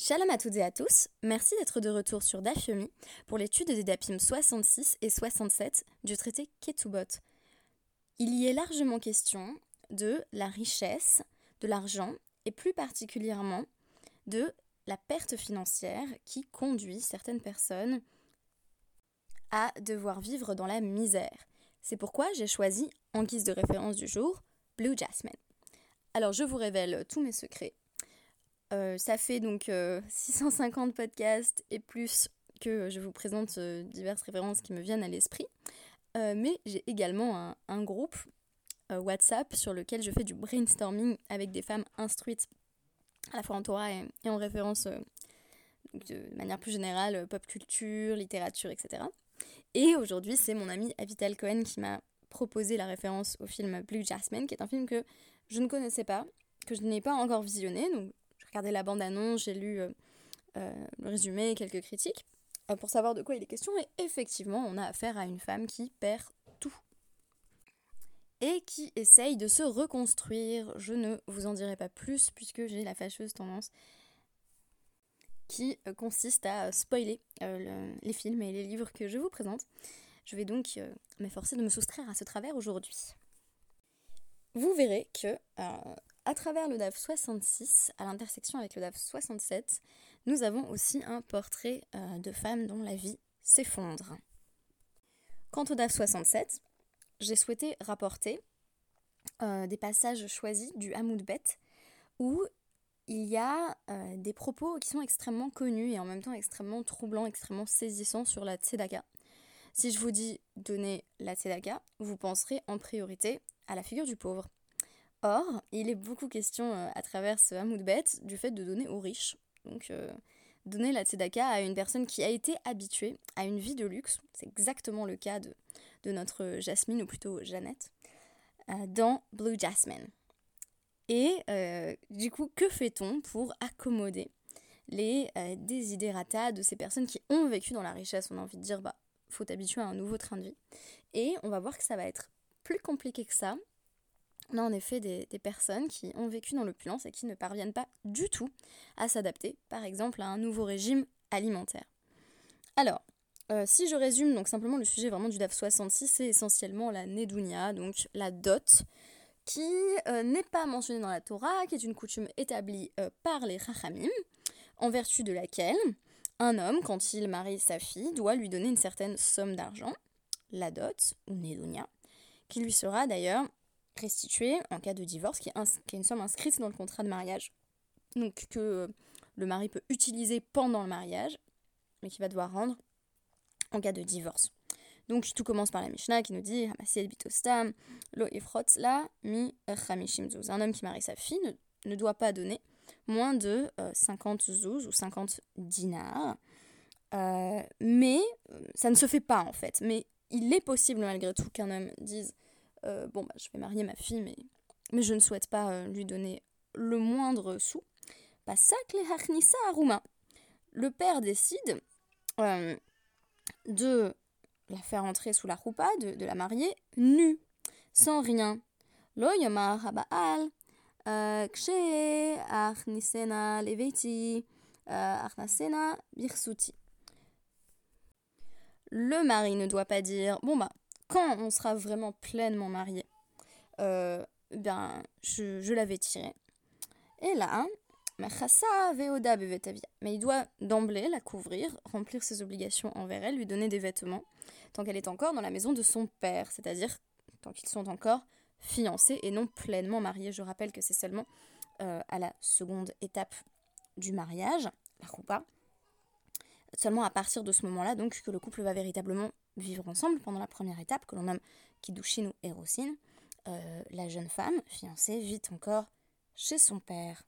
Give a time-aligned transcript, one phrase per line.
[0.00, 2.88] Shalom à toutes et à tous, merci d'être de retour sur Dafyomi
[3.26, 7.18] pour l'étude des Dapim 66 et 67 du traité Ketubot.
[8.20, 9.58] Il y est largement question
[9.90, 11.20] de la richesse,
[11.60, 12.14] de l'argent
[12.44, 13.64] et plus particulièrement
[14.28, 14.54] de
[14.86, 18.00] la perte financière qui conduit certaines personnes
[19.50, 21.48] à devoir vivre dans la misère.
[21.82, 24.44] C'est pourquoi j'ai choisi en guise de référence du jour
[24.76, 25.34] Blue Jasmine.
[26.14, 27.74] Alors je vous révèle tous mes secrets
[28.72, 29.70] euh, ça fait donc
[30.08, 32.28] 650 euh, podcasts et plus
[32.60, 35.46] que je vous présente euh, diverses références qui me viennent à l'esprit.
[36.14, 38.16] mais j'ai également un, groupe
[38.90, 42.48] WhatsApp sur lequel je fais du brainstorming avec des femmes instruites
[43.32, 44.88] à la fois en Torah et, en référence
[45.94, 49.04] de manière plus générale, pop culture, littérature, etc.
[49.74, 54.04] Et aujourd'hui, c'est mon ami Avital Cohen qui m'a proposé la référence au film Blue
[54.04, 55.04] Jasmine, qui est un film que
[55.48, 56.26] je ne connaissais pas,
[56.66, 57.86] que je n'ai pas encore visionné,
[58.48, 59.90] regardé la bande-annonce, j'ai lu euh,
[60.56, 62.26] euh, le résumé et quelques critiques
[62.70, 63.72] euh, pour savoir de quoi il est question.
[63.78, 66.22] Et effectivement, on a affaire à une femme qui perd
[66.60, 66.74] tout
[68.40, 70.72] et qui essaye de se reconstruire.
[70.78, 73.70] Je ne vous en dirai pas plus puisque j'ai la fâcheuse tendance
[75.48, 79.66] qui consiste à spoiler les films et les livres que je vous présente.
[80.26, 80.78] Je vais donc
[81.20, 83.14] m'efforcer de me soustraire à ce travers aujourd'hui.
[84.54, 85.38] Vous verrez que
[86.28, 89.80] à travers le DAF 66, à l'intersection avec le DAF 67,
[90.26, 94.14] nous avons aussi un portrait euh, de femmes dont la vie s'effondre.
[95.50, 96.60] Quant au DAF 67,
[97.20, 98.40] j'ai souhaité rapporter
[99.40, 101.40] euh, des passages choisis du Hamoud Bet
[102.18, 102.44] où
[103.06, 106.82] il y a euh, des propos qui sont extrêmement connus et en même temps extrêmement
[106.82, 109.02] troublants, extrêmement saisissants sur la tzedaka.
[109.72, 114.16] Si je vous dis donner la tzedaka, vous penserez en priorité à la figure du
[114.16, 114.50] pauvre.
[115.22, 118.86] Or, il est beaucoup question euh, à travers ce Hamoud Bet du fait de donner
[118.86, 119.36] aux riches.
[119.64, 120.12] Donc, euh,
[120.64, 124.20] donner la tzedaka à une personne qui a été habituée à une vie de luxe.
[124.32, 125.54] C'est exactement le cas de,
[126.06, 127.90] notre Jasmine, ou plutôt Jeannette,
[128.70, 130.08] euh, dans Blue Jasmine.
[131.10, 131.36] Et
[132.10, 134.30] du coup, que fait-on pour accommoder
[134.88, 138.30] les désidérata de ces personnes qui ont vécu dans la richesse?
[138.30, 138.94] On a envie de dire, bah,
[139.30, 140.56] faut t'habituer à un nouveau train de vie.
[141.14, 142.30] Et on va voir que ça va être
[142.62, 143.56] plus compliqué que ça,
[144.52, 147.72] on a en effet des, personnes qui ont vécu dans l'opulence et qui ne parviennent
[147.72, 148.48] pas du tout
[148.96, 151.84] à s'adapter, par exemple, à un nouveau régime alimentaire.
[152.76, 153.02] Alors,
[153.50, 157.06] euh, si je résume donc simplement le sujet vraiment du DAF 66, c'est essentiellement la
[157.06, 158.82] Nedounia, donc la dot,
[159.44, 159.62] qui
[160.06, 163.58] euh, n'est pas mentionnée dans la Torah, qui est une coutume établie euh, par les
[163.58, 164.08] Chachamim,
[164.76, 165.76] en vertu de laquelle
[166.38, 169.92] un homme, quand il marie sa fille, doit lui donner une certaine somme d'argent,
[170.52, 171.88] la dot, ou Nedounia,
[172.48, 173.44] qui lui sera d'ailleurs
[174.00, 177.52] restituer en cas de divorce, qui est, une somme inscrite dans le contrat de mariage,
[178.16, 178.88] donc que
[179.36, 181.36] le mari peut utiliser pendant le mariage,
[182.02, 182.76] mais qui va devoir rendre
[183.72, 184.50] en cas de divorce.
[185.08, 186.68] Donc tout commence par la Mishnah qui nous dit
[188.14, 188.26] lo
[188.76, 192.60] la mi Un homme qui marie sa fille ne, doit pas donner
[193.06, 196.36] moins de 50 euh, zouz ou 50 dinars.
[197.14, 198.20] Euh, mais
[198.52, 199.80] euh, ça ne se fait pas en fait.
[199.80, 202.34] Mais il est possible malgré tout qu'un homme dise
[202.84, 204.36] euh, bon, bah, je vais marier ma fille, mais,
[204.92, 206.42] mais je ne souhaite pas euh, lui donner
[206.74, 207.82] le moindre sou.
[210.72, 211.80] Le père décide
[212.40, 212.76] euh,
[213.66, 214.14] de
[214.70, 217.38] la faire entrer sous la roupa, de, la marier nue,
[217.92, 218.58] sans rien.
[219.16, 219.28] Lo
[228.90, 230.70] Le mari ne doit pas dire bon bah
[231.08, 233.04] quand on sera vraiment pleinement marié,
[233.80, 236.32] euh, ben, je, l'avais tiré.
[237.22, 237.66] Et là,
[238.18, 244.24] mais il doit d'emblée la couvrir, remplir ses obligations envers elle, lui donner des vêtements,
[244.72, 246.98] tant qu'elle est encore dans la maison de son père, c'est-à-dire
[247.42, 248.20] tant qu'ils sont encore
[248.60, 250.32] fiancés et non pleinement mariés.
[250.32, 251.26] Je rappelle que c'est seulement
[251.80, 253.34] euh, à la seconde étape
[253.96, 254.68] du mariage,
[255.00, 255.44] la roupa,
[256.76, 260.38] seulement à partir de ce moment-là, donc, que le couple va véritablement vivre ensemble pendant
[260.38, 261.40] la première étape que l'on nomme
[261.82, 262.94] Kiddushin ou Erosin.
[263.48, 265.86] Euh, la jeune femme, fiancée, vit encore
[266.36, 267.22] chez son père.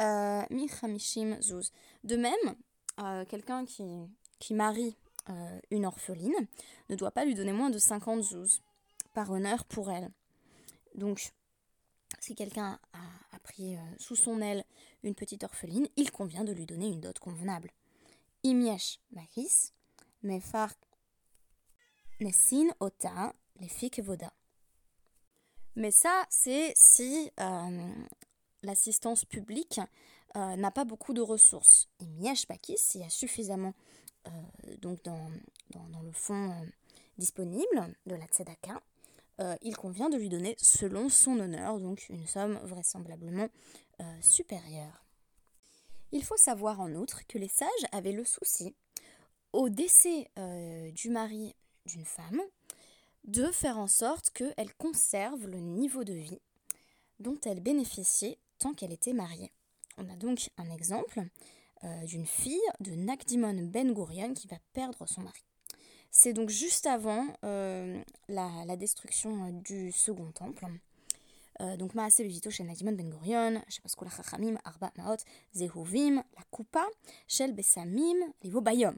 [0.00, 0.42] euh,
[2.04, 2.56] De même,
[3.00, 3.84] euh, quelqu'un qui,
[4.38, 4.96] qui marie
[5.70, 6.48] une orpheline
[6.88, 8.62] ne doit pas lui donner moins de 50 zouz
[9.14, 10.10] par honneur pour elle.
[10.96, 11.30] Donc,
[12.18, 14.64] si quelqu'un a, pris euh, sous son aile
[15.02, 17.70] une petite orpheline, il convient de lui donner une dot convenable.
[20.22, 20.72] Mefar
[22.80, 23.34] ota,
[24.02, 24.32] voda.
[25.76, 27.30] Mais ça, c'est si
[28.62, 29.80] l'assistance publique
[30.34, 31.88] n'a pas beaucoup de ressources.
[32.00, 32.06] Et
[32.46, 33.74] Pakis, il y a suffisamment
[34.82, 35.30] donc dans,
[35.70, 36.54] dans, le fonds
[37.16, 38.82] disponible de la Tzedaka,
[39.62, 43.48] il convient de lui donner selon son honneur, donc une somme vraisemblablement
[44.20, 45.04] supérieure.
[46.12, 48.74] Il faut savoir en outre que les sages avaient le souci,
[49.52, 51.54] au décès euh, du mari
[51.86, 52.40] d'une femme,
[53.24, 56.40] de faire en sorte qu'elle conserve le niveau de vie
[57.20, 59.52] dont elle bénéficiait tant qu'elle était mariée.
[59.98, 61.22] On a donc un exemple
[61.84, 65.44] euh, d'une fille de Nakdimon Ben Gurion qui va perdre son mari.
[66.10, 70.66] C'est donc juste avant euh, la, destruction du second temple.
[71.60, 75.18] Euh, donc Maaseh Bevito chez Nadimon Ben Gurion, Shapaskula Chachamim, Arba Maot,
[75.54, 76.86] Zehuvim, la Kupa,
[77.28, 78.96] Shel Besamim, Livo Bayom.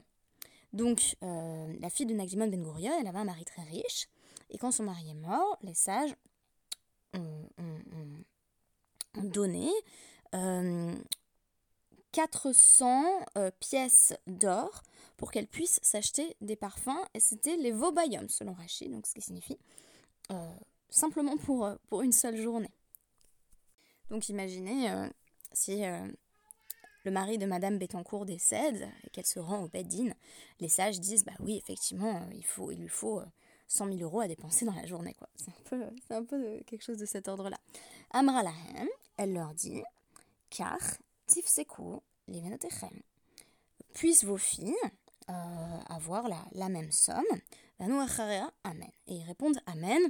[0.71, 4.07] Donc euh, la fille de Nadimon Ben Gurion, elle avait un mari très riche,
[4.49, 6.15] et quand son mari est mort, les sages
[7.13, 7.47] ont,
[9.21, 9.69] donné
[12.13, 13.03] 400
[13.37, 14.83] euh, pièces d'or
[15.17, 19.21] pour qu'elle puisse s'acheter des parfums, et c'était les Vobayom selon Rachid, donc ce qui
[19.21, 19.57] signifie
[20.93, 22.71] simplement pour, euh, pour une seule journée.
[24.09, 25.09] Donc imaginez euh,
[25.51, 26.07] si euh,
[27.03, 30.13] le mari de Madame Bettencourt décède et qu'elle se rend au Beddin,
[30.59, 33.21] les sages disent bah oui effectivement il, faut, il lui faut
[33.67, 35.29] 100 000 euros à dépenser dans la journée quoi.
[35.35, 37.57] C'est un peu, c'est un peu quelque chose de cet ordre-là.
[38.11, 38.87] Amra Lahem,
[39.17, 39.81] elle leur dit
[40.49, 40.79] car
[41.25, 43.01] tifseku livenotechem.
[43.95, 44.75] Puissent vos filles
[45.87, 47.23] avoir la, même somme.
[47.79, 48.87] Amen.
[49.07, 50.01] Et ils répondent Amen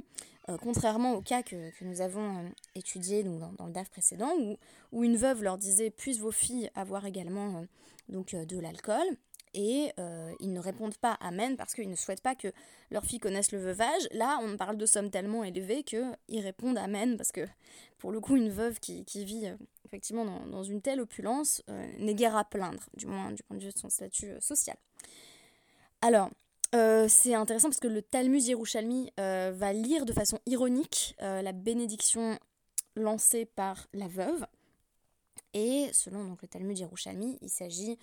[0.50, 4.58] euh, contrairement au cas que, nous avons euh, étudié donc, dans, le DAF précédent, où,
[4.92, 7.62] où, une veuve leur disait Puissent vos filles avoir également euh,
[8.10, 9.06] donc, de l'alcool
[9.54, 9.92] et
[10.40, 12.48] ils ne répondent pas Amen parce qu'ils ne souhaitent pas que
[12.90, 14.08] leurs filles connaissent le veuvage.
[14.12, 17.46] Là, on parle de sommes tellement élevées qu'ils répondent Amen parce que,
[17.98, 19.48] pour le coup, une veuve qui, vit
[19.84, 21.62] effectivement dans, une telle opulence
[21.98, 24.76] n'est guère à plaindre, du moins du point de vue de son statut social.
[26.02, 26.30] Alors,
[26.74, 31.40] euh, c'est intéressant parce que le Talmud Yerushalmi euh, va lire de façon ironique euh,
[31.40, 32.36] la bénédiction
[32.96, 34.44] lancée par la veuve.
[35.52, 37.96] Et selon donc, le Talmud Yerushalmi, il s'agit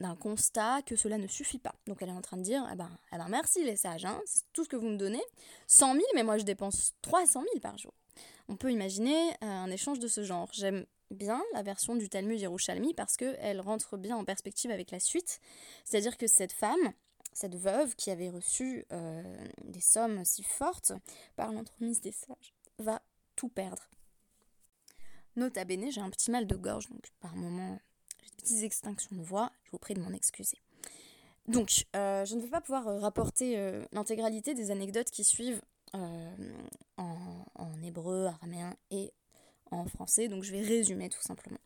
[0.00, 1.74] d'un constat que cela ne suffit pas.
[1.86, 4.20] Donc elle est en train de dire, eh ben, eh ben merci les sages, hein,
[4.26, 5.22] c'est tout ce que vous me donnez.
[5.68, 7.92] 100 000, mais moi je dépense 300 000 par jour.
[8.48, 10.48] On peut imaginer un échange de ce genre.
[10.52, 15.00] J'aime bien la version du Talmud Yerushalmi parce qu'elle rentre bien en perspective avec la
[15.00, 15.40] suite.
[15.84, 16.92] C'est-à-dire que cette femme,
[17.32, 19.22] cette veuve qui avait reçu euh,
[19.64, 20.92] des sommes si fortes
[21.36, 23.00] par l'entremise des sages va
[23.36, 23.88] tout perdre.
[25.36, 27.91] Nota bene, j'ai un petit mal de gorge, donc par moment j'ai des
[28.42, 30.58] petites extinctions de voix, je vous prie de m'en excuser.
[31.48, 35.60] Donc, euh, je ne vais pas pouvoir euh, rapporter l'intégralité des anecdotes qui suivent
[35.94, 39.12] en, hébreu, araméen et
[39.70, 41.58] en français, donc je vais résumer tout simplement.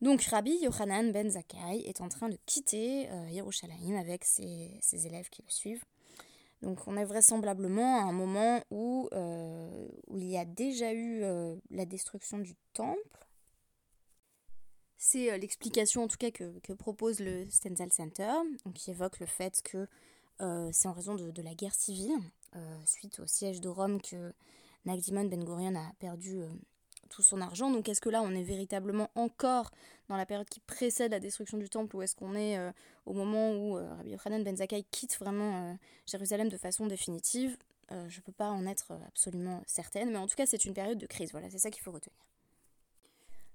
[0.00, 5.28] Donc Rabbi Yohanan ben Zakkai est en train de quitter euh, Yerushalayim avec ses, élèves
[5.28, 5.84] qui le suivent.
[6.62, 11.22] Donc on est vraisemblablement à un moment où, euh, où il y a déjà eu
[11.22, 13.26] euh, la destruction du temple.
[14.98, 18.32] C'est l'explication en tout cas que, propose le Stenzel Center,
[18.74, 19.86] qui évoque le fait que
[20.72, 22.12] c'est en raison de, la guerre civile,
[22.84, 24.32] suite au siège de Rome, que
[24.84, 26.42] Nagdimon Ben Gurion a perdu
[27.08, 27.70] tout son argent.
[27.70, 29.70] Donc est-ce que là on est véritablement encore
[30.08, 32.70] dans la période qui précède la destruction du temple ou est-ce qu'on est, euh,
[33.06, 35.74] au moment où euh, Rabbi Yochanan ben Zakkai quitte vraiment euh,
[36.06, 37.56] Jérusalem de façon définitive?
[37.90, 40.98] Je ne peux pas en être absolument certaine, mais en tout cas c'est une période
[40.98, 42.14] de crise, voilà, c'est ça qu'il faut retenir.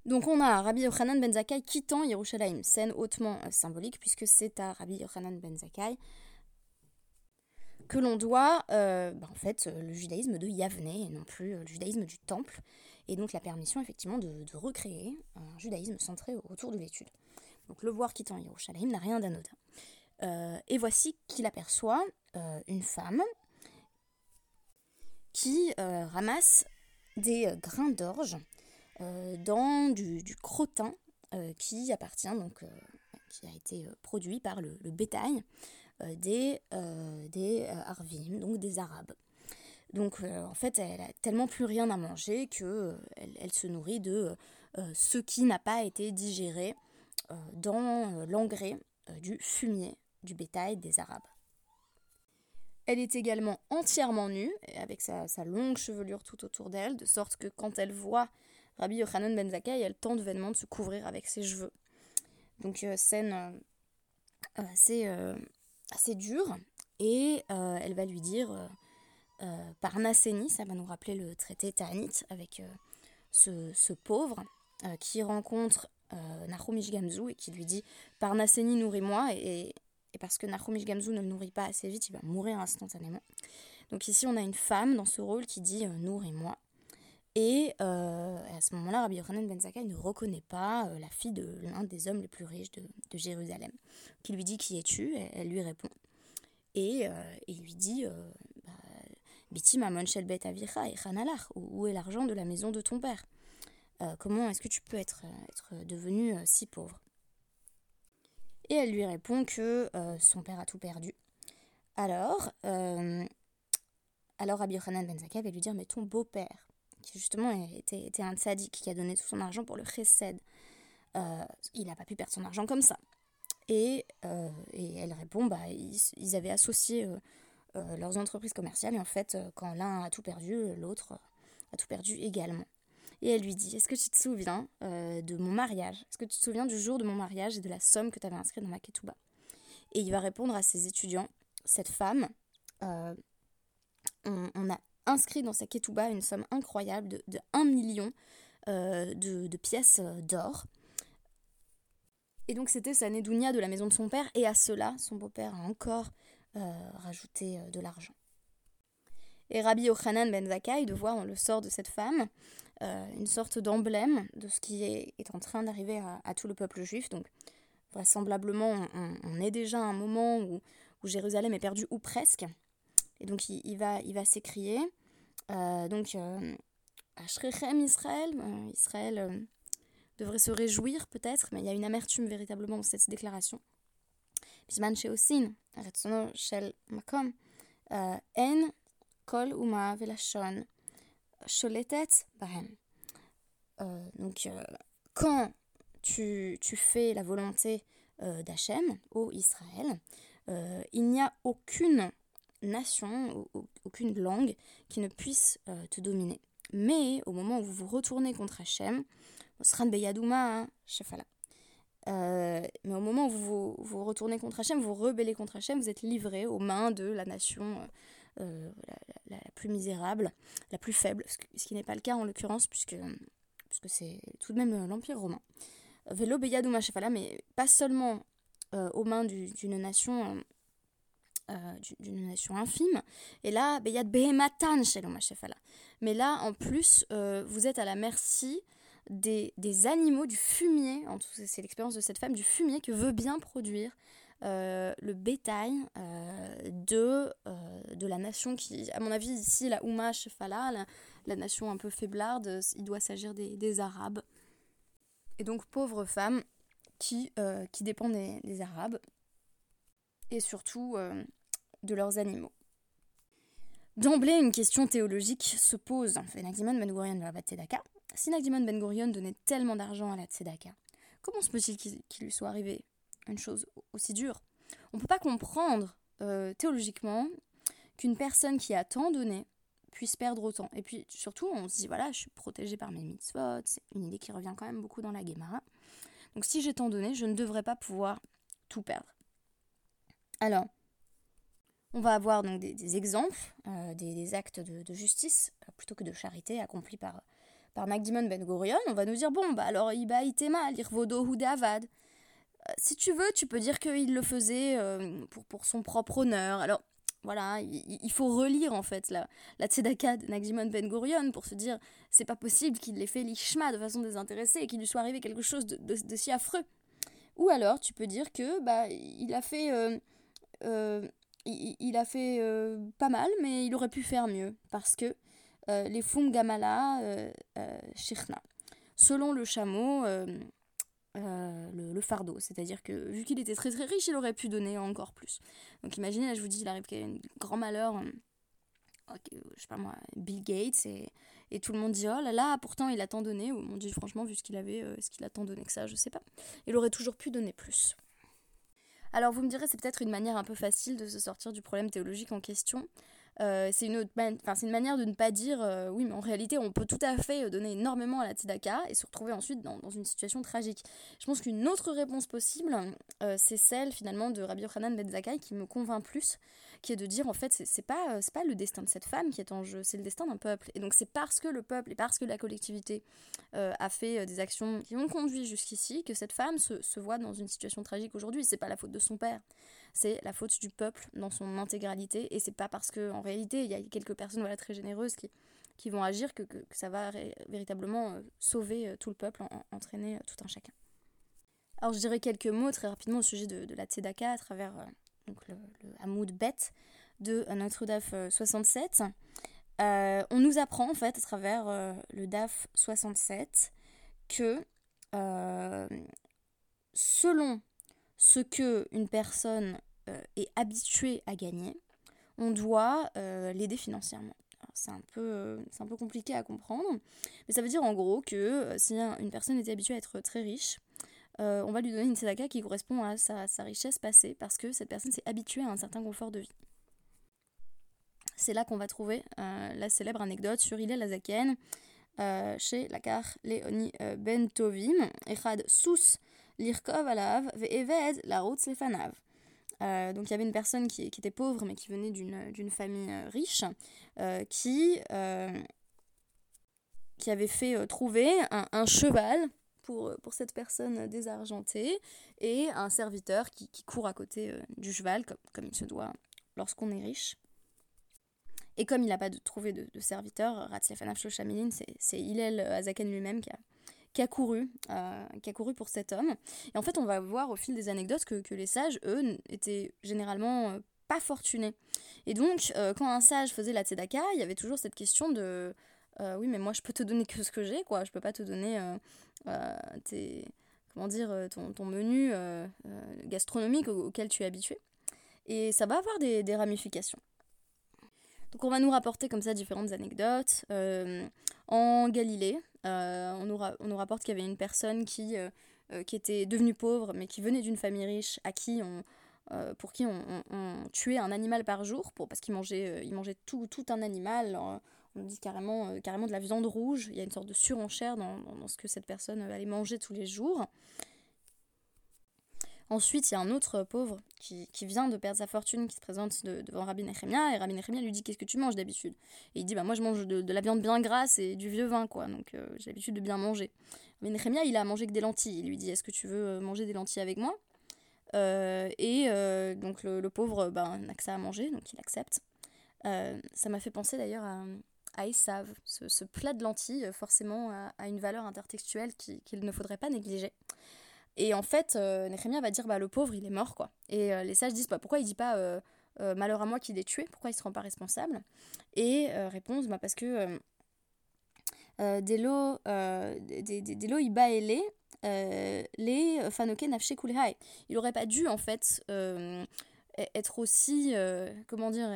[0.05, 4.73] Donc on a Rabbi Yochanan ben Zakkai quittant Yerushalayim, scène hautement symbolique puisque c'est à
[4.73, 5.97] Rabbi Yochanan ben Zakkai
[7.87, 12.05] que l'on doit bah, en fait le judaïsme de Yavne et non plus le judaïsme
[12.05, 12.61] du temple
[13.07, 17.09] et donc la permission effectivement de, recréer un judaïsme centré autour de l'étude.
[17.67, 19.51] Donc le voir quittant Yerushalayim n'a rien d'anodin.
[20.21, 22.03] Euh, et voici qu'il aperçoit
[22.35, 23.21] euh, une femme
[25.33, 26.65] qui euh, ramasse
[27.17, 28.37] des grains d'orge
[28.99, 30.93] dans du, crottin
[31.57, 32.63] qui appartient donc
[33.29, 35.43] qui a été produit par le, bétail
[36.17, 36.59] des,
[37.29, 39.13] des Arvim, donc des Arabes.
[39.93, 42.97] Donc euh, en fait, elle a tellement plus rien à manger que euh,
[43.39, 44.35] elle, se nourrit de
[44.77, 46.75] euh, ce qui n'a pas été digéré
[47.53, 48.77] dans l'engrais
[49.21, 51.25] du fumier du bétail des Arabes.
[52.85, 57.47] Elle est également entièrement nue, avec sa, longue chevelure tout autour d'elle, de sorte que
[57.47, 58.27] quand elle voit
[58.77, 61.71] Rabbi Yochanan ben Zakkai, elle tente vainement de se couvrir avec ses cheveux.
[62.59, 63.59] Donc scène
[64.55, 65.07] assez,
[65.91, 66.55] assez dure,
[66.99, 68.49] et elle va lui dire
[69.81, 72.61] par Nasséni, ça va nous rappeler le traité Ta'anit avec
[73.31, 74.43] ce, pauvre
[74.99, 75.89] qui rencontre
[76.47, 77.83] Nahumish Gamzu et qui lui dit
[78.19, 79.29] Par Nasséni, nourris-moi.
[79.33, 79.73] Et,
[80.13, 83.21] et, parce que Nahumish Gamzu ne le nourrit pas assez vite, il va mourir instantanément.
[83.91, 86.57] Donc ici, on a une femme dans ce rôle qui dit Nourris-moi.
[87.35, 91.83] Et à ce moment-là, Rabbi Yochanan ben Zakkai ne reconnaît pas la fille de l'un
[91.83, 93.71] des hommes les plus riches de, Jérusalem,
[94.21, 95.15] qui lui dit Qui es-tu?
[95.33, 95.89] Elle, lui répond.
[96.75, 97.07] Et
[97.47, 98.05] il lui dit
[99.51, 100.95] Biti mamon shel bet avicha et
[101.55, 103.25] où est l'argent de la maison de ton père?
[104.19, 106.99] Comment est-ce que tu peux être, être devenu si pauvre?
[108.69, 111.13] Et elle lui répond que son père a tout perdu.
[111.95, 112.51] Alors,
[114.39, 116.67] alors Rabbi Yochanan ben Zakkai va lui dire Mais ton beau-père,
[117.03, 120.39] qui justement était, était un sadique qui a donné tout son argent pour le chesed.
[121.15, 122.97] Euh, il n'a pas pu perdre son argent comme ça.
[123.69, 127.07] Et, euh, et elle répond, bah, ils, avaient associé
[127.75, 131.13] euh, leurs entreprises commerciales, et en fait, quand l'un a tout perdu, l'autre
[131.71, 132.65] a tout perdu également.
[133.21, 135.95] Et elle lui dit, est-ce que tu te souviens de mon mariage?
[136.09, 138.19] Est-ce que tu te souviens du jour de mon mariage et de la somme que
[138.19, 139.15] tu avais inscrite dans ma ketouba
[139.93, 141.29] Et il va répondre à ses étudiants,
[141.63, 142.27] cette femme,
[144.25, 148.11] on, a inscrit dans sa ketouba une somme incroyable de, de 1 million
[148.69, 150.63] euh, de, pièces euh, d'or.
[152.47, 155.17] Et donc c'était sa nédounia de la maison de son père, et à cela, son
[155.17, 156.11] beau-père a encore
[156.55, 158.13] euh, rajouté de l'argent.
[159.49, 162.27] Et Rabbi Yochanan ben Zakkai, de voir le sort de cette femme
[163.17, 167.07] une sorte d'emblème de ce qui est, en train d'arriver à, tout le peuple juif.
[167.07, 167.25] Donc
[167.93, 168.75] vraisemblablement,
[169.23, 170.61] on, est déjà à un moment où
[171.05, 172.45] Jérusalem est perdue, ou presque.
[173.19, 174.79] Et donc il, va, il va s'écrier.
[175.51, 176.55] Euh, donc euh,
[177.17, 179.47] Ashrechem Israël, euh, Israël
[180.17, 183.59] devrait se réjouir peut-être, mais il y a une amertume véritablement dans cette déclaration.
[184.67, 187.33] Bisman Sheosin, Retsono Shel Makom,
[187.91, 188.69] En
[189.25, 190.65] Kol Uma Velashon,
[191.45, 192.69] Sholetet Bahem.
[194.17, 194.47] Donc
[195.13, 195.51] quand
[196.01, 197.83] tu, tu, fais la volonté
[198.21, 199.99] euh, d'Hachem, ô Israël,
[200.93, 202.11] il n'y a aucune
[202.63, 203.47] nation,
[203.85, 204.55] aucune langue
[204.89, 206.41] qui ne puisse euh, te dominer.
[206.71, 209.03] Mais au moment où vous vous retournez contre Hachem,
[209.85, 210.67] Beyadouma, hein,
[212.09, 215.89] euh, mais au moment où vous, vous, retournez contre Hachem, vous rebellez contre Hachem, vous
[215.89, 217.87] êtes livré aux mains de la nation
[218.39, 218.71] euh,
[219.29, 220.31] la, plus misérable,
[220.71, 222.97] la plus faible, ce qui n'est pas le cas en l'occurrence, puisque,
[223.69, 225.41] puisque c'est tout de même l'Empire romain.
[226.11, 228.25] Velo Beyadouma Shefala, mais pas seulement
[228.73, 230.43] aux mains d'une nation
[231.99, 233.01] d'une nation infime.
[233.43, 233.79] Et là,
[236.01, 238.61] mais là, en plus, euh, vous êtes à la merci
[239.09, 243.39] des, des animaux, du fumier, c'est l'expérience de cette femme, du fumier que veut bien
[243.39, 243.91] produire
[244.43, 245.73] euh, le bétail
[246.69, 247.33] de,
[247.95, 250.85] de la nation qui, à mon avis, ici, la Ouma Shefala,
[251.25, 254.21] la, nation un peu faiblarde, il doit s'agir des, des, Arabes.
[255.39, 256.43] Et donc, pauvres femmes
[256.99, 257.31] qui,
[257.73, 258.99] qui dépendent des, des Arabes
[260.31, 261.23] et surtout euh,
[261.83, 262.51] de leurs animaux.
[263.95, 266.15] D'emblée, une question théologique se pose.
[266.35, 267.83] Nagdimon Ben Gurion Tzedaka.
[268.15, 270.71] Si Nagdimon Ben Gurion donnait tellement d'argent à la Tzedaka,
[271.21, 272.83] comment se peut-il qu'il lui soit arrivé
[273.27, 274.41] une chose aussi dure?
[274.91, 277.27] On ne peut pas comprendre euh, théologiquement
[277.97, 279.45] qu'une personne qui a tant donné
[279.91, 280.69] puisse perdre autant.
[280.73, 284.05] Et puis surtout, on se dit, voilà, je suis protégée par mes mitzvot, c'est une
[284.05, 285.61] idée qui revient quand même beaucoup dans la Gemara.
[286.33, 288.19] Donc si j'ai tant donné, je ne devrais pas pouvoir
[288.69, 289.05] tout perdre.
[290.43, 290.65] Alors,
[291.93, 296.11] on va avoir donc des, exemples, euh, des, actes de, justice euh, plutôt que de
[296.11, 297.21] charité accomplis par,
[297.73, 298.75] par Nagdimon Ben Gurion.
[298.87, 301.85] On va nous dire bon, bah alors Iba Itema, l'Irvodo Avad.
[301.85, 304.77] Euh, si tu veux, tu peux dire qu'il le faisait
[305.29, 306.59] pour, pour son propre honneur.
[306.59, 306.81] Alors,
[307.23, 311.55] voilà, il, faut relire en fait la, la Tzedaka de Nagdimon Ben Gurion pour se
[311.55, 314.99] dire c'est pas possible qu'il l'ait fait l'Ishma de façon désintéressée et qu'il lui soit
[314.99, 316.65] arrivé quelque chose de, si affreux.
[317.37, 319.97] Ou alors, tu peux dire que bah, il a fait euh,
[321.45, 325.15] il, a fait euh, pas mal, mais il aurait pu faire mieux parce que
[325.69, 326.99] euh, les Fum Gamala
[327.95, 328.41] Shirna,
[328.95, 330.05] selon le chameau,
[331.15, 335.13] le, fardeau, c'est-à-dire que vu qu'il était très très riche, il aurait pu donner encore
[335.13, 335.39] plus.
[335.83, 338.01] Donc imaginez, là je vous dis, il arrive qu'il y a un grand malheur,
[339.55, 341.09] je sais pas moi, Bill Gates, et,
[341.51, 343.77] et, tout le monde dit oh là là, pourtant il a tant donné, ou on
[343.77, 346.09] dit franchement, vu ce qu'il avait, est-ce qu'il a tant donné que ça, je sais
[346.09, 346.21] pas.
[346.67, 347.95] Il aurait toujours pu donner plus.
[349.13, 351.61] Alors vous me direz, c'est peut-être une manière un peu facile de se sortir du
[351.61, 352.87] problème théologique en question.
[353.41, 356.71] Euh, c'est une, une manière de ne pas dire euh, oui, mais en réalité, on
[356.71, 360.05] peut tout à fait donner énormément à la tzedaka et se retrouver ensuite dans, une
[360.05, 360.83] situation tragique.
[361.19, 362.75] Je pense qu'une autre réponse possible,
[363.21, 366.39] euh, c'est celle finalement de Rabbi Yochanan Ben qui me convainc plus,
[366.83, 369.31] qui est de dire en fait c'est pas c'est pas le destin de cette femme
[369.31, 370.69] qui est en jeu, c'est le destin d'un peuple.
[370.75, 373.03] Et donc c'est parce que le peuple et parce que la collectivité
[373.53, 377.47] a fait des actions qui ont conduit jusqu'ici que cette femme se, voit dans une
[377.47, 378.43] situation tragique aujourd'hui.
[378.43, 379.39] C'est pas la faute de son père,
[379.93, 382.35] c'est la faute du peuple dans son intégralité.
[382.35, 385.15] Et c'est pas parce que en réalité il y a quelques personnes voilà très généreuses
[385.15, 385.31] qui
[385.75, 387.09] qui vont agir que, que, ça va
[387.49, 390.71] véritablement sauver tout le peuple, entraîner tout un chacun.
[391.81, 394.77] Alors je dirais quelques mots très rapidement au sujet de, de la Tzedaka à travers
[394.79, 394.85] euh,
[395.27, 396.55] donc le, le Hamoud Bet
[397.19, 399.03] de notre DAF 67.
[399.81, 403.71] Euh, on nous apprend en fait à travers euh, le DAF 67
[404.27, 404.63] que
[406.93, 407.61] selon
[408.17, 409.77] ce que une personne
[410.35, 411.79] est habituée à gagner,
[412.39, 414.35] on doit l'aider financièrement.
[414.73, 416.97] C'est un, peu, un peu compliqué à comprendre,
[417.47, 420.41] mais ça veut dire en gros que si une personne était habituée à être très
[420.41, 420.92] riche, euh,
[421.39, 424.89] on va lui donner une tzedaka qui correspond à sa, richesse passée parce que cette
[424.89, 426.55] personne s'est habituée à un certain confort de vie.
[428.35, 431.55] C'est là qu'on va trouver euh, la célèbre anecdote sur Hillel Azaken
[432.19, 434.93] euh, chez Lakar Leoni Ben Tovim,
[435.27, 436.17] Echad Sous
[436.59, 439.13] Lirkov Alav Ve'eved la route Sefanav.
[439.79, 443.63] donc il y avait une personne qui, était pauvre mais qui venait d'une famille riche
[444.49, 444.99] qui,
[447.17, 449.49] qui avait fait trouver un cheval
[449.83, 451.99] pour, euh, pour cette personne désargentée
[452.39, 456.11] et un serviteur qui, court à côté euh, du cheval, comme, il se doit
[456.57, 457.37] lorsqu'on est riche.
[458.77, 460.67] Et comme il n'a pas trouvé de, de serviteur,
[461.15, 463.39] Shoshamilin, c'est Hillel Azaken lui-même
[464.13, 466.33] qui a, couru, euh, qui a couru pour cet homme.
[466.73, 469.93] Et en fait, on va voir au fil des anecdotes que, les sages, eux, étaient
[470.03, 471.75] généralement pas fortunés.
[472.25, 475.75] Et donc, quand un sage faisait la tzedaka, il y avait toujours cette question de
[476.19, 478.05] oui, mais moi, je peux te donner que ce que j'ai, quoi.
[478.05, 478.79] Je peux pas te donner
[480.05, 480.45] tes,
[480.93, 482.31] comment dire, ton, ton menu
[483.25, 484.79] gastronomique auquel tu es habitué.
[485.45, 487.19] Et ça va avoir des, des, ramifications.
[488.53, 490.65] Donc on va nous rapporter comme ça différentes anecdotes.
[491.67, 495.35] en Galilée, on nous, on, nous rapporte qu'il y avait une personne qui,
[496.07, 499.03] qui était devenue pauvre, mais qui venait d'une famille riche, à qui on,
[499.77, 503.67] pour qui on, tuait un animal par jour, pour, parce qu'il mangeait, il mangeait tout,
[503.67, 504.57] tout un animal
[505.15, 507.09] on dit carrément, euh, carrément de la viande rouge.
[507.11, 509.99] Il y a une sorte de surenchère dans, ce que cette personne euh, allait manger
[509.99, 510.67] tous les jours.
[512.89, 516.01] Ensuite, il y a un autre pauvre qui, vient de perdre sa fortune, qui se
[516.01, 519.15] présente devant Rabbi Nechemia, et Rabbi Nechemia lui dit Qu'est-ce que tu manges d'habitude?
[519.55, 521.85] Et il dit bah, Moi, je mange de, la viande bien grasse et du vieux
[521.85, 523.71] vin, quoi, donc euh, j'ai l'habitude de bien manger.
[524.21, 525.59] Rabbi Nechemia, il a mangé que des lentilles.
[525.59, 527.55] Il lui dit Est-ce que tu veux manger des lentilles avec moi?
[528.35, 529.27] Et
[529.77, 532.41] donc, le, pauvre ben, n'a que ça à manger, donc il accepte.
[533.03, 534.65] ça m'a fait penser d'ailleurs à,
[535.15, 535.25] à
[535.85, 540.09] ce, ce, plat de lentilles, euh, forcément, a, une valeur intertextuelle qu'il ne faudrait pas
[540.09, 540.51] négliger.
[541.37, 542.29] Et en fait, euh,
[542.61, 543.91] va dire bah, le pauvre, il est mort, quoi.
[544.09, 545.81] Et euh, les sages disent bah, pourquoi il dit pas euh,
[546.19, 548.41] malheur à moi qu'il est tué Pourquoi il se rend pas responsable?
[548.95, 550.59] Et réponse bah, parce que
[551.99, 552.79] Delo
[554.19, 554.83] Iba les
[555.97, 557.13] les Fanoke Nafshe.
[557.89, 559.03] Il aurait pas dû, en fait,
[560.35, 561.15] être aussi.
[561.67, 562.09] comment dire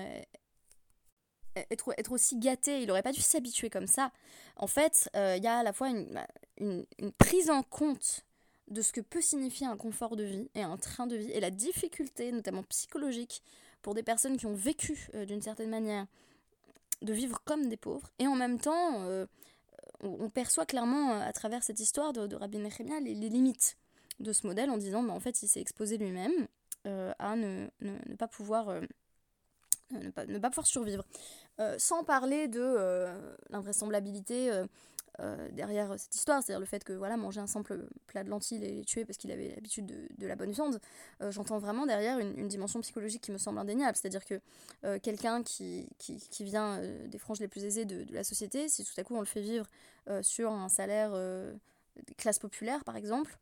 [1.72, 4.12] être, être aussi gâté, il aurait pas dû s'habituer comme ça.
[4.56, 6.86] En fait, euh, il y a à la fois une,
[7.18, 8.26] prise en compte
[8.68, 11.40] de ce que peut signifier un confort de vie et un train de vie, et
[11.40, 13.42] la difficulté, notamment psychologique,
[13.82, 16.08] pour des personnes qui ont vécu euh, d'une certaine manière
[17.02, 19.26] de vivre comme des pauvres, et en même temps, euh,
[20.02, 23.78] on, perçoit clairement à travers cette histoire de, Rabbi Nehemiah les, les, limites
[24.20, 26.48] de ce modèle en disant, bah, en fait, il s'est exposé lui-même
[27.20, 27.68] à ne,
[28.18, 28.82] pas pouvoir
[29.92, 31.04] ne pas, ne pas pouvoir survivre.
[31.60, 34.52] Euh, sans parler de euh, l'invraisemblabilité
[35.20, 38.64] euh, derrière cette histoire, c'est-à-dire le fait que voilà, manger un simple plat de lentilles
[38.64, 40.80] et les tuer parce qu'il avait l'habitude de, la bonne viande,
[41.32, 44.40] j'entends vraiment derrière une, dimension psychologique qui me semble indéniable, c'est-à-dire que
[45.00, 48.84] quelqu'un qui, qui, qui, vient des franges les plus aisées de, de, la société, si
[48.84, 49.66] tout à coup on le fait vivre
[50.22, 51.14] sur un salaire
[52.18, 53.40] classe populaire par exemple,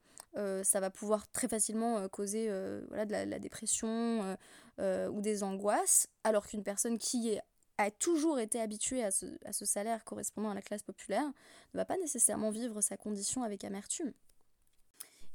[0.64, 2.50] ça va pouvoir très facilement causer
[2.90, 4.38] voilà, de la, dépression
[4.80, 7.40] ou des angoisses, alors qu'une personne qui
[7.78, 11.26] a toujours été habitué à ce, à ce, salaire correspondant à la classe populaire,
[11.74, 14.14] ne va pas nécessairement vivre sa condition avec amertume.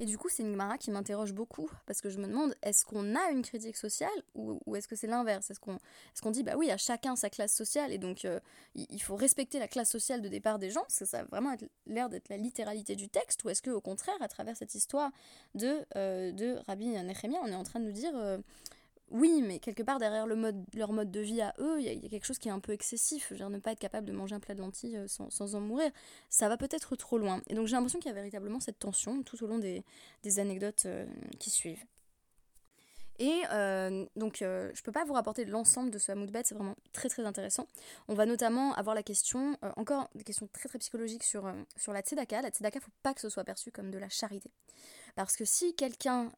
[0.00, 3.14] Et du coup, c'est une qui m'interroge beaucoup, parce que je me demande, est-ce qu'on
[3.14, 5.50] a une critique sociale, ou, est-ce que c'est l'inverse?
[5.50, 8.40] Est-ce qu'on est qu'on dit, bah oui, à chacun sa classe sociale, et donc euh,
[8.74, 11.54] il faut respecter la classe sociale de départ des gens, parce que ça a vraiment
[11.86, 15.10] l'air d'être la littéralité du texte, ou est-ce qu'au contraire, à travers cette histoire
[15.54, 18.12] de, euh, de Rabbi Nehemia, on est en train de nous dire...
[18.16, 18.38] Euh,
[19.10, 22.24] oui, mais quelque part derrière leur mode de vie à eux, il y, a quelque
[22.24, 23.32] chose qui est un peu excessif.
[23.34, 25.90] Je ne pas être capable de manger un plat de lentilles euh, sans, en mourir,
[26.28, 27.42] ça va peut-être trop loin.
[27.48, 29.84] Et donc j'ai l'impression qu'il y a véritablement cette tension tout au long des,
[30.38, 31.06] anecdotes euh,
[31.38, 31.84] qui suivent.
[33.20, 36.74] Et euh, donc, euh, je peux pas vous rapporter l'ensemble de ce Hamoud c'est vraiment
[36.92, 37.68] très très intéressant.
[38.08, 41.52] On va notamment avoir la question, euh, encore des questions très très psychologiques sur, euh,
[41.76, 42.40] sur la tzedaka.
[42.40, 44.50] La tzedaka, faut pas que ce soit perçu comme de la charité.
[45.16, 46.30] Parce que si quelqu'un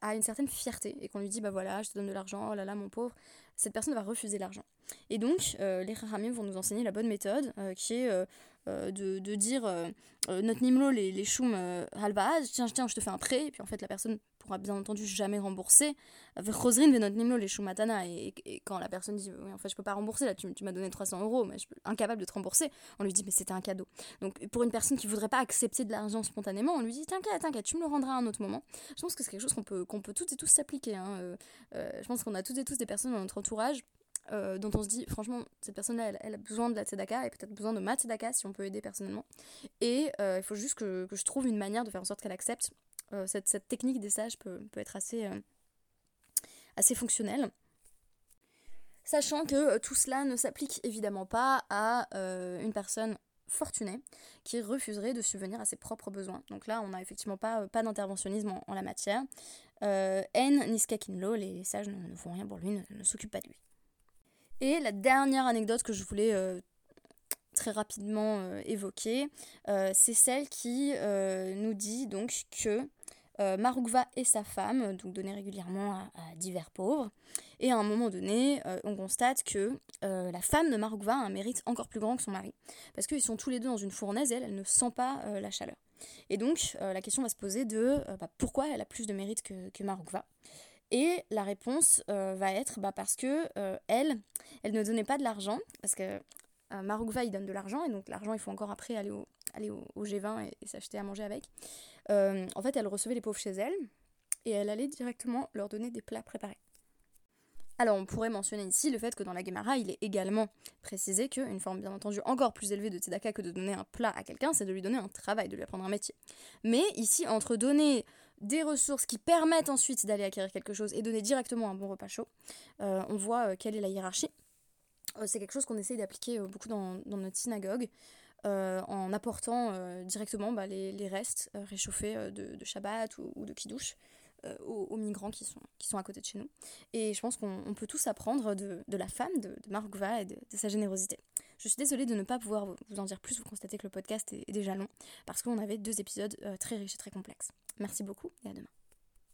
[0.00, 2.50] a une certaine fierté et qu'on lui dit, bah voilà, je te donne de l'argent,
[2.50, 3.14] oh là là, mon pauvre,
[3.54, 4.64] cette personne va refuser l'argent.
[5.10, 8.26] Et donc, les Rahamim vont nous enseigner la bonne méthode, qui est
[8.66, 9.88] de, de dire euh,
[10.28, 11.56] euh, notre nimlo, les, les choum
[12.52, 14.74] tiens, tiens, je te fais un prêt, et puis en fait, la personne pourra bien
[14.74, 15.96] entendu jamais rembourser.
[16.36, 19.68] Rosrin ve notre nimlo, les choum et, et quand la personne dit, oui, en fait,
[19.68, 22.20] je peux pas rembourser, là, tu, tu m'as donné 300 euros, mais je suis incapable
[22.20, 23.86] de te rembourser, on lui dit, mais c'était un cadeau.
[24.20, 27.42] Donc, pour une personne qui voudrait pas accepter de l'argent spontanément, on lui dit, t'inquiète,
[27.42, 28.62] t'inquiète, tu me le rendras à un autre moment.
[28.96, 30.96] Je pense que c'est quelque chose qu'on peut, qu'on peut toutes et tous s'appliquer.
[30.96, 31.06] Hein.
[31.20, 31.36] Euh,
[31.74, 33.82] euh, je pense qu'on a toutes et tous des personnes dans notre entourage
[34.32, 37.30] euh, dont on se dit, franchement, cette personne-là, elle, a besoin de la tzedaka et
[37.30, 39.24] peut-être besoin de ma tzedaka si on peut aider personnellement.
[39.80, 42.20] Et euh, il faut juste que, que je trouve une manière de faire en sorte
[42.20, 42.70] qu'elle accepte.
[43.12, 45.28] Euh, cette, cette technique des sages peut, peut être assez,
[46.76, 47.50] assez fonctionnelle.
[49.04, 53.16] Sachant que tout cela ne s'applique évidemment pas à une personne
[53.48, 54.00] fortunée
[54.42, 56.42] qui refuserait de subvenir à ses propres besoins.
[56.50, 59.22] Donc là, on n'a effectivement pas, pas d'interventionnisme en, la matière.
[59.82, 63.46] En niskakinlo, les, sages ne, ne font rien pour lui, ne, ne s'occupent pas de
[63.46, 63.56] lui.
[64.60, 66.60] Et la dernière anecdote que je voulais euh,
[67.54, 69.28] très rapidement euh, évoquer,
[69.68, 70.92] euh, c'est celle qui
[71.56, 72.88] nous dit donc que
[73.58, 77.10] Marugva et sa femme, donc donnaient régulièrement à, divers pauvres,
[77.60, 81.62] et à un moment donné, on constate que la femme de Marugva a un mérite
[81.66, 82.54] encore plus grand que son mari,
[82.94, 85.50] parce qu'ils sont tous les deux dans une fournaise et elle, ne sent pas la
[85.50, 85.76] chaleur.
[86.30, 89.42] Et donc, la question va se poser de bah, pourquoi elle a plus de mérite
[89.42, 90.24] que, que Marugva?
[90.90, 94.20] Et la réponse euh, va être bah, parce que euh, elle,
[94.62, 96.20] elle ne donnait pas de l'argent, parce que
[96.72, 99.26] euh, Marugva il donne de l'argent, et donc l'argent il faut encore après aller au,
[99.54, 101.48] aller au, au G20 et, et s'acheter à manger avec.
[102.08, 103.74] En fait, elle recevait les pauvres chez elle,
[104.44, 106.58] et elle allait directement leur donner des plats préparés.
[107.78, 110.48] Alors, on pourrait mentionner ici le fait que dans la Gemara, il est également
[110.80, 114.14] précisé qu'une forme bien entendu encore plus élevée de tzedaka que de donner un plat
[114.16, 116.14] à quelqu'un, c'est de lui donner un travail, de lui apprendre un métier.
[116.64, 118.06] Mais ici, entre donner
[118.40, 122.08] des ressources qui permettent ensuite d'aller acquérir quelque chose et donner directement un bon repas
[122.08, 122.28] chaud,
[122.80, 124.30] euh, on voit euh, quelle est la hiérarchie.
[125.18, 127.88] Euh, c'est quelque chose qu'on essaye d'appliquer beaucoup dans, notre synagogue.
[128.44, 129.72] en apportant
[130.04, 133.96] directement bah, les, restes réchauffés de, Shabbat ou, ou de Kiddush
[134.64, 136.48] aux, aux migrants qui sont, qui sont à côté de chez nous.
[136.92, 140.22] Et je pense qu'on on peut tous apprendre de, de la femme, de, de Marukva
[140.22, 141.18] et de, sa générosité.
[141.58, 143.84] Je suis désolée de ne pas pouvoir vous vous en dire plus, vous constatez que
[143.84, 144.88] le podcast est, est déjà long,
[145.24, 147.48] parce qu'on avait deux épisodes euh, très riches et très complexes.
[147.78, 148.68] Merci beaucoup et à demain.